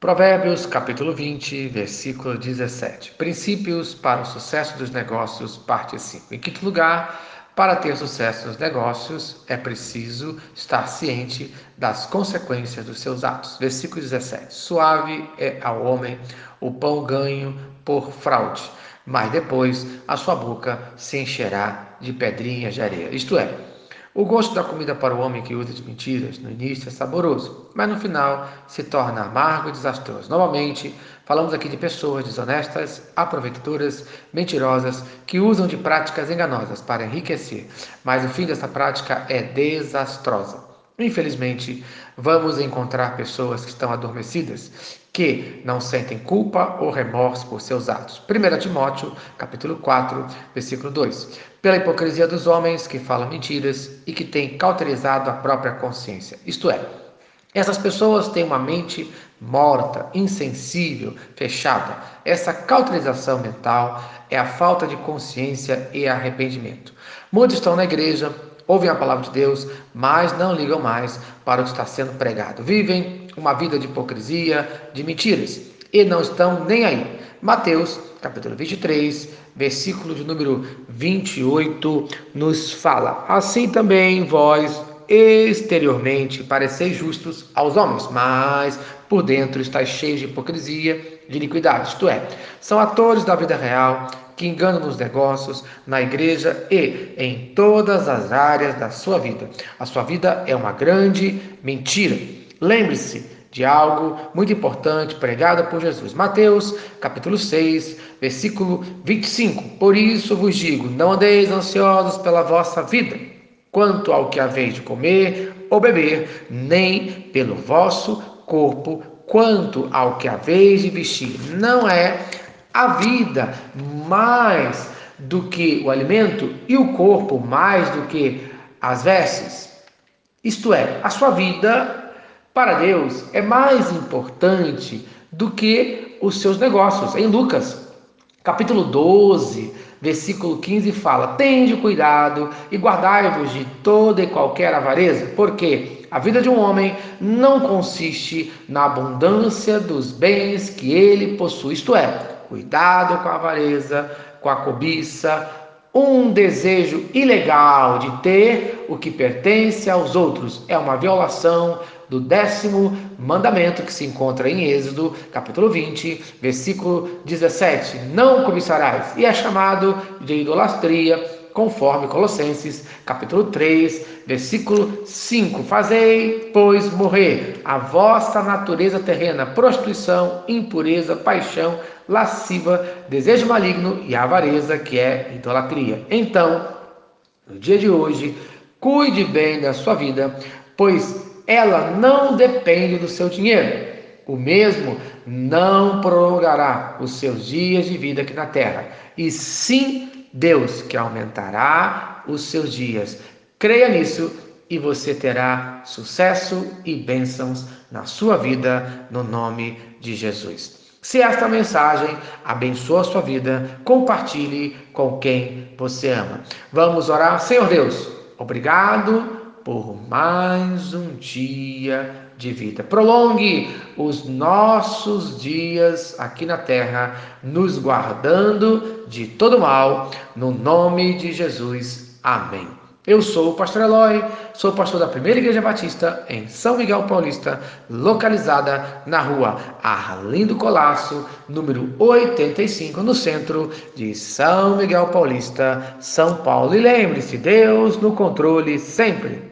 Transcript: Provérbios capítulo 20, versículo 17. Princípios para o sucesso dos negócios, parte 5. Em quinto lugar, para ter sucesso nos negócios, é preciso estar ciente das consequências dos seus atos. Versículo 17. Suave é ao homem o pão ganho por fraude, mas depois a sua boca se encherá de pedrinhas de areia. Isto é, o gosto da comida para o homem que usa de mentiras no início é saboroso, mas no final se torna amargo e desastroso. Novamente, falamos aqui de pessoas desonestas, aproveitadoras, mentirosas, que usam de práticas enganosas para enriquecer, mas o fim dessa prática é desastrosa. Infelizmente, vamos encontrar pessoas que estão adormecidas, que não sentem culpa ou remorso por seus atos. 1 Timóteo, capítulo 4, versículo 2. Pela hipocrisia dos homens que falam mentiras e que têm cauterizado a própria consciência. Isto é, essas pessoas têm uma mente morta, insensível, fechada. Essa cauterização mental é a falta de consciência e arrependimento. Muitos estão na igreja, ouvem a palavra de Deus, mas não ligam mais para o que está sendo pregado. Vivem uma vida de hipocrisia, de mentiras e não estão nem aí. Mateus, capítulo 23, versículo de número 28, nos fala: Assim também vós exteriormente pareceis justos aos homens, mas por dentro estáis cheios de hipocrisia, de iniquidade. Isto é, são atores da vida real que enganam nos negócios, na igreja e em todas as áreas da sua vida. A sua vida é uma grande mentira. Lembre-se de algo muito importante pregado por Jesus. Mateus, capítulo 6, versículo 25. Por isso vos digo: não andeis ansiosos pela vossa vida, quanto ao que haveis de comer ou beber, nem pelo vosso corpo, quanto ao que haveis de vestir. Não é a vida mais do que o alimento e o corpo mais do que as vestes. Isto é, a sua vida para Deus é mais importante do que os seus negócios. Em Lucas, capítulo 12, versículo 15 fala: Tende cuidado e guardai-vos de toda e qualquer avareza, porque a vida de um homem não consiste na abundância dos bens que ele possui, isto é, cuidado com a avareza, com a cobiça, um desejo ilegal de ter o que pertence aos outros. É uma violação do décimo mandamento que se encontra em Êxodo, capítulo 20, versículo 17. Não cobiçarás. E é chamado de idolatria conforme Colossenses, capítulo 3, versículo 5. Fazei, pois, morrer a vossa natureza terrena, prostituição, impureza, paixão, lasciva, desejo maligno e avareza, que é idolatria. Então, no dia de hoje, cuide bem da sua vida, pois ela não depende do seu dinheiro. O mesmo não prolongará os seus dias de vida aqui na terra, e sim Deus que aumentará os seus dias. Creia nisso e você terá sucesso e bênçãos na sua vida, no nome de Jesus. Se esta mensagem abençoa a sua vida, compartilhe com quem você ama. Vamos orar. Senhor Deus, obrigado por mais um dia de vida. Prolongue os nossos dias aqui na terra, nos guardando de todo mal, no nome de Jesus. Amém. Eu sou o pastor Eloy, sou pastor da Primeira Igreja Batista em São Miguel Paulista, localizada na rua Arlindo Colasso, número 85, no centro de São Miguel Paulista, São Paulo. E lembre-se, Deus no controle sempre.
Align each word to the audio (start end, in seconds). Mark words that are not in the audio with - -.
Provérbios 0.00 0.64
capítulo 0.64 1.14
20, 1.14 1.68
versículo 1.68 2.38
17. 2.38 3.12
Princípios 3.18 3.94
para 3.94 4.22
o 4.22 4.24
sucesso 4.24 4.78
dos 4.78 4.90
negócios, 4.90 5.58
parte 5.58 5.98
5. 5.98 6.32
Em 6.32 6.38
quinto 6.38 6.64
lugar, 6.64 7.20
para 7.54 7.76
ter 7.76 7.94
sucesso 7.98 8.48
nos 8.48 8.56
negócios, 8.56 9.44
é 9.46 9.58
preciso 9.58 10.40
estar 10.54 10.86
ciente 10.86 11.54
das 11.76 12.06
consequências 12.06 12.86
dos 12.86 12.98
seus 12.98 13.24
atos. 13.24 13.58
Versículo 13.58 14.00
17. 14.00 14.54
Suave 14.54 15.28
é 15.36 15.58
ao 15.62 15.84
homem 15.84 16.18
o 16.60 16.72
pão 16.72 17.04
ganho 17.04 17.54
por 17.84 18.10
fraude, 18.10 18.62
mas 19.04 19.30
depois 19.30 19.86
a 20.08 20.16
sua 20.16 20.34
boca 20.34 20.80
se 20.96 21.18
encherá 21.18 21.98
de 22.00 22.14
pedrinhas 22.14 22.72
de 22.72 22.80
areia. 22.80 23.14
Isto 23.14 23.36
é, 23.36 23.54
o 24.12 24.24
gosto 24.24 24.54
da 24.56 24.64
comida 24.64 24.92
para 24.92 25.14
o 25.14 25.20
homem 25.20 25.40
que 25.40 25.54
usa 25.54 25.72
de 25.72 25.82
mentiras 25.82 26.36
no 26.38 26.50
início 26.50 26.88
é 26.88 26.90
saboroso, 26.90 27.70
mas 27.76 27.88
no 27.88 27.96
final 27.96 28.48
se 28.66 28.82
torna 28.82 29.22
amargo 29.22 29.68
e 29.68 29.72
desastroso. 29.72 30.28
Novamente, 30.28 30.92
falamos 31.24 31.54
aqui 31.54 31.68
de 31.68 31.76
pessoas 31.76 32.24
desonestas, 32.24 33.08
aproveitadoras, 33.14 34.04
mentirosas, 34.32 35.04
que 35.26 35.38
usam 35.38 35.68
de 35.68 35.76
práticas 35.76 36.28
enganosas 36.28 36.80
para 36.80 37.04
enriquecer, 37.04 37.68
mas 38.02 38.24
o 38.24 38.28
fim 38.28 38.46
dessa 38.46 38.66
prática 38.66 39.24
é 39.28 39.42
desastrosa. 39.42 40.69
Infelizmente, 41.00 41.82
vamos 42.16 42.60
encontrar 42.60 43.16
pessoas 43.16 43.64
que 43.64 43.70
estão 43.70 43.90
adormecidas, 43.90 44.98
que 45.12 45.62
não 45.64 45.80
sentem 45.80 46.18
culpa 46.18 46.76
ou 46.78 46.90
remorso 46.90 47.46
por 47.46 47.60
seus 47.60 47.88
atos. 47.88 48.22
1 48.28 48.58
Timóteo, 48.58 49.16
capítulo 49.38 49.76
4, 49.76 50.26
versículo 50.54 50.90
2. 50.90 51.40
Pela 51.62 51.78
hipocrisia 51.78 52.28
dos 52.28 52.46
homens 52.46 52.86
que 52.86 52.98
falam 52.98 53.30
mentiras 53.30 53.90
e 54.06 54.12
que 54.12 54.24
têm 54.24 54.58
cauterizado 54.58 55.30
a 55.30 55.34
própria 55.34 55.72
consciência. 55.72 56.38
Isto 56.46 56.70
é, 56.70 56.80
essas 57.52 57.78
pessoas 57.78 58.28
têm 58.28 58.44
uma 58.44 58.58
mente 58.58 59.10
morta, 59.40 60.08
insensível, 60.14 61.16
fechada. 61.34 61.96
Essa 62.24 62.52
cauterização 62.52 63.40
mental 63.40 64.04
é 64.30 64.38
a 64.38 64.46
falta 64.46 64.86
de 64.86 64.96
consciência 64.98 65.90
e 65.92 66.06
arrependimento. 66.06 66.94
Muitos 67.32 67.56
estão 67.56 67.74
na 67.74 67.84
igreja, 67.84 68.32
ouvem 68.70 68.88
a 68.88 68.94
palavra 68.94 69.24
de 69.24 69.30
Deus, 69.30 69.66
mas 69.92 70.36
não 70.38 70.54
ligam 70.54 70.78
mais 70.78 71.18
para 71.44 71.60
o 71.60 71.64
que 71.64 71.70
está 71.70 71.84
sendo 71.84 72.16
pregado. 72.16 72.62
Vivem 72.62 73.26
uma 73.36 73.52
vida 73.52 73.76
de 73.78 73.86
hipocrisia, 73.86 74.68
de 74.94 75.02
mentiras 75.02 75.60
e 75.92 76.04
não 76.04 76.20
estão 76.20 76.64
nem 76.64 76.84
aí. 76.84 77.20
Mateus, 77.42 77.98
capítulo 78.22 78.54
23, 78.54 79.28
versículo 79.56 80.14
de 80.14 80.22
número 80.22 80.64
28, 80.88 82.08
nos 82.32 82.72
fala: 82.72 83.24
Assim 83.28 83.68
também 83.68 84.24
vós 84.24 84.80
exteriormente 85.08 86.44
pareceis 86.44 86.96
justos 86.96 87.46
aos 87.56 87.76
homens, 87.76 88.08
mas 88.12 88.78
por 89.08 89.24
dentro 89.24 89.60
estáis 89.60 89.88
cheios 89.88 90.20
de 90.20 90.26
hipocrisia, 90.26 91.20
de 91.28 91.36
iniquidade. 91.36 91.88
Isto 91.88 92.08
é, 92.08 92.22
são 92.60 92.78
atores 92.78 93.24
da 93.24 93.34
vida 93.34 93.56
real 93.56 94.08
que 94.40 94.48
enganam 94.48 94.80
nos 94.80 94.96
negócios, 94.96 95.62
na 95.86 96.00
igreja 96.00 96.66
e 96.70 97.12
em 97.18 97.52
todas 97.54 98.08
as 98.08 98.32
áreas 98.32 98.74
da 98.76 98.88
sua 98.88 99.18
vida. 99.18 99.50
A 99.78 99.84
sua 99.84 100.02
vida 100.02 100.42
é 100.46 100.56
uma 100.56 100.72
grande 100.72 101.38
mentira. 101.62 102.16
Lembre-se 102.58 103.22
de 103.50 103.66
algo 103.66 104.18
muito 104.34 104.50
importante 104.50 105.14
pregado 105.16 105.64
por 105.64 105.82
Jesus. 105.82 106.14
Mateus, 106.14 106.74
capítulo 107.02 107.36
6, 107.36 107.98
versículo 108.18 108.82
25. 109.04 109.62
Por 109.76 109.94
isso 109.94 110.34
vos 110.34 110.56
digo: 110.56 110.88
não 110.88 111.12
andeis 111.12 111.50
ansiosos 111.50 112.16
pela 112.22 112.40
vossa 112.40 112.82
vida, 112.82 113.18
quanto 113.70 114.10
ao 114.10 114.30
que 114.30 114.40
haveis 114.40 114.72
de 114.72 114.80
comer 114.80 115.52
ou 115.68 115.80
beber, 115.80 116.46
nem 116.48 117.10
pelo 117.30 117.56
vosso 117.56 118.16
corpo, 118.46 119.02
quanto 119.26 119.86
ao 119.92 120.16
que 120.16 120.28
haveis 120.28 120.80
de 120.80 120.88
vestir. 120.88 121.38
Não 121.58 121.86
é 121.86 122.18
a 122.72 122.94
vida 122.94 123.54
mais 124.06 124.90
do 125.18 125.42
que 125.42 125.82
o 125.84 125.90
alimento 125.90 126.52
e 126.68 126.76
o 126.76 126.92
corpo 126.94 127.38
mais 127.38 127.88
do 127.90 128.02
que 128.02 128.48
as 128.80 129.02
vestes. 129.02 129.70
Isto 130.42 130.72
é, 130.72 131.00
a 131.02 131.10
sua 131.10 131.30
vida 131.30 132.12
para 132.54 132.74
Deus 132.74 133.24
é 133.32 133.42
mais 133.42 133.92
importante 133.92 135.06
do 135.30 135.50
que 135.50 136.18
os 136.20 136.40
seus 136.40 136.58
negócios. 136.58 137.14
Em 137.14 137.26
Lucas, 137.26 137.88
capítulo 138.42 138.84
12, 138.84 139.72
versículo 140.00 140.58
15 140.58 140.92
fala: 140.92 141.34
Tende 141.34 141.76
cuidado 141.76 142.50
e 142.70 142.76
guardai-vos 142.76 143.52
de 143.52 143.64
toda 143.82 144.22
e 144.22 144.26
qualquer 144.26 144.74
avareza, 144.74 145.26
porque 145.36 146.06
a 146.10 146.18
vida 146.18 146.40
de 146.40 146.48
um 146.48 146.58
homem 146.58 146.96
não 147.20 147.60
consiste 147.60 148.52
na 148.68 148.86
abundância 148.86 149.78
dos 149.78 150.10
bens 150.10 150.70
que 150.70 150.92
ele 150.92 151.36
possui, 151.36 151.74
isto 151.74 151.94
é, 151.94 152.39
cuidado 152.50 153.22
com 153.22 153.28
a 153.28 153.36
avareza, 153.36 154.10
com 154.42 154.50
a 154.50 154.56
cobiça, 154.56 155.48
um 155.94 156.32
desejo 156.32 157.06
ilegal 157.14 157.98
de 157.98 158.10
ter 158.22 158.86
o 158.88 158.98
que 158.98 159.10
pertence 159.10 159.88
aos 159.88 160.14
outros. 160.14 160.62
É 160.68 160.76
uma 160.76 160.96
violação 160.96 161.80
do 162.08 162.20
décimo 162.20 162.96
mandamento 163.18 163.82
que 163.82 163.92
se 163.92 164.04
encontra 164.04 164.50
em 164.50 164.64
Êxodo, 164.64 165.14
capítulo 165.32 165.70
20, 165.70 166.36
versículo 166.42 167.20
17. 167.24 167.98
Não 168.12 168.44
cobiçarás. 168.44 169.16
E 169.16 169.24
é 169.24 169.32
chamado 169.32 169.96
de 170.20 170.40
idolatria 170.40 171.39
conforme 171.52 172.08
Colossenses, 172.08 172.84
capítulo 173.04 173.44
3, 173.44 174.06
versículo 174.26 175.04
5. 175.04 175.62
Fazei, 175.64 176.50
pois, 176.52 176.92
morrer 176.92 177.60
a 177.64 177.78
vossa 177.78 178.42
natureza 178.42 178.98
terrena, 178.98 179.46
prostituição, 179.46 180.44
impureza, 180.48 181.16
paixão, 181.16 181.78
lasciva, 182.08 182.84
desejo 183.08 183.46
maligno 183.46 184.02
e 184.06 184.14
avareza, 184.14 184.78
que 184.78 184.98
é 184.98 185.32
idolatria. 185.34 186.04
Então, 186.10 186.68
no 187.48 187.58
dia 187.58 187.78
de 187.78 187.88
hoje, 187.88 188.36
cuide 188.78 189.24
bem 189.24 189.60
da 189.60 189.72
sua 189.72 189.94
vida, 189.94 190.34
pois 190.76 191.28
ela 191.46 191.90
não 191.90 192.36
depende 192.36 192.96
do 192.96 193.08
seu 193.08 193.28
dinheiro. 193.28 193.90
O 194.26 194.36
mesmo 194.36 194.96
não 195.26 196.00
prolongará 196.00 196.96
os 197.00 197.18
seus 197.18 197.46
dias 197.46 197.86
de 197.86 197.98
vida 197.98 198.22
aqui 198.22 198.32
na 198.32 198.46
terra, 198.46 198.86
e 199.18 199.30
sim 199.30 200.19
Deus 200.32 200.82
que 200.82 200.96
aumentará 200.96 202.22
os 202.26 202.42
seus 202.42 202.72
dias. 202.72 203.18
Creia 203.58 203.88
nisso 203.88 204.32
e 204.68 204.78
você 204.78 205.14
terá 205.14 205.82
sucesso 205.84 206.66
e 206.84 206.94
bênçãos 206.96 207.66
na 207.90 208.04
sua 208.04 208.36
vida, 208.36 209.06
no 209.10 209.24
nome 209.24 209.78
de 210.00 210.14
Jesus. 210.14 210.78
Se 211.02 211.20
esta 211.20 211.48
mensagem 211.48 212.16
abençoa 212.44 213.00
a 213.00 213.04
sua 213.04 213.22
vida, 213.22 213.80
compartilhe 213.84 214.76
com 214.92 215.18
quem 215.18 215.74
você 215.76 216.10
ama. 216.10 216.42
Vamos 216.72 217.08
orar. 217.08 217.40
Senhor 217.40 217.66
Deus, 217.68 218.08
obrigado 218.38 219.40
por 219.64 219.96
mais 220.08 220.94
um 220.94 221.16
dia 221.16 222.29
de 222.40 222.52
vida. 222.52 222.82
Prolongue 222.82 223.70
os 223.96 224.24
nossos 224.24 225.40
dias 225.40 226.18
aqui 226.18 226.46
na 226.46 226.56
terra, 226.56 227.14
nos 227.42 227.78
guardando 227.78 229.04
de 229.06 229.26
todo 229.26 229.60
mal, 229.60 230.10
no 230.34 230.50
nome 230.50 231.14
de 231.18 231.32
Jesus. 231.32 232.18
Amém. 232.22 232.66
Eu 233.06 233.22
sou 233.22 233.50
o 233.50 233.54
pastor 233.54 233.82
Eloy, 233.82 234.22
sou 234.54 234.72
pastor 234.72 235.00
da 235.00 235.08
Primeira 235.08 235.38
Igreja 235.38 235.60
Batista 235.60 236.24
em 236.28 236.46
São 236.48 236.76
Miguel 236.76 237.04
Paulista, 237.04 237.60
localizada 237.88 239.02
na 239.06 239.20
rua 239.20 239.56
Arlindo 239.82 240.54
Colasso, 240.56 241.26
número 241.48 241.92
85, 241.98 243.02
no 243.02 243.14
centro 243.14 243.70
de 243.96 244.14
São 244.14 244.76
Miguel 244.76 245.06
Paulista, 245.08 245.96
São 245.98 246.36
Paulo. 246.36 246.74
E 246.74 246.78
lembre-se, 246.78 247.38
Deus 247.38 247.96
no 247.96 248.12
controle 248.12 248.78
sempre. 248.78 249.50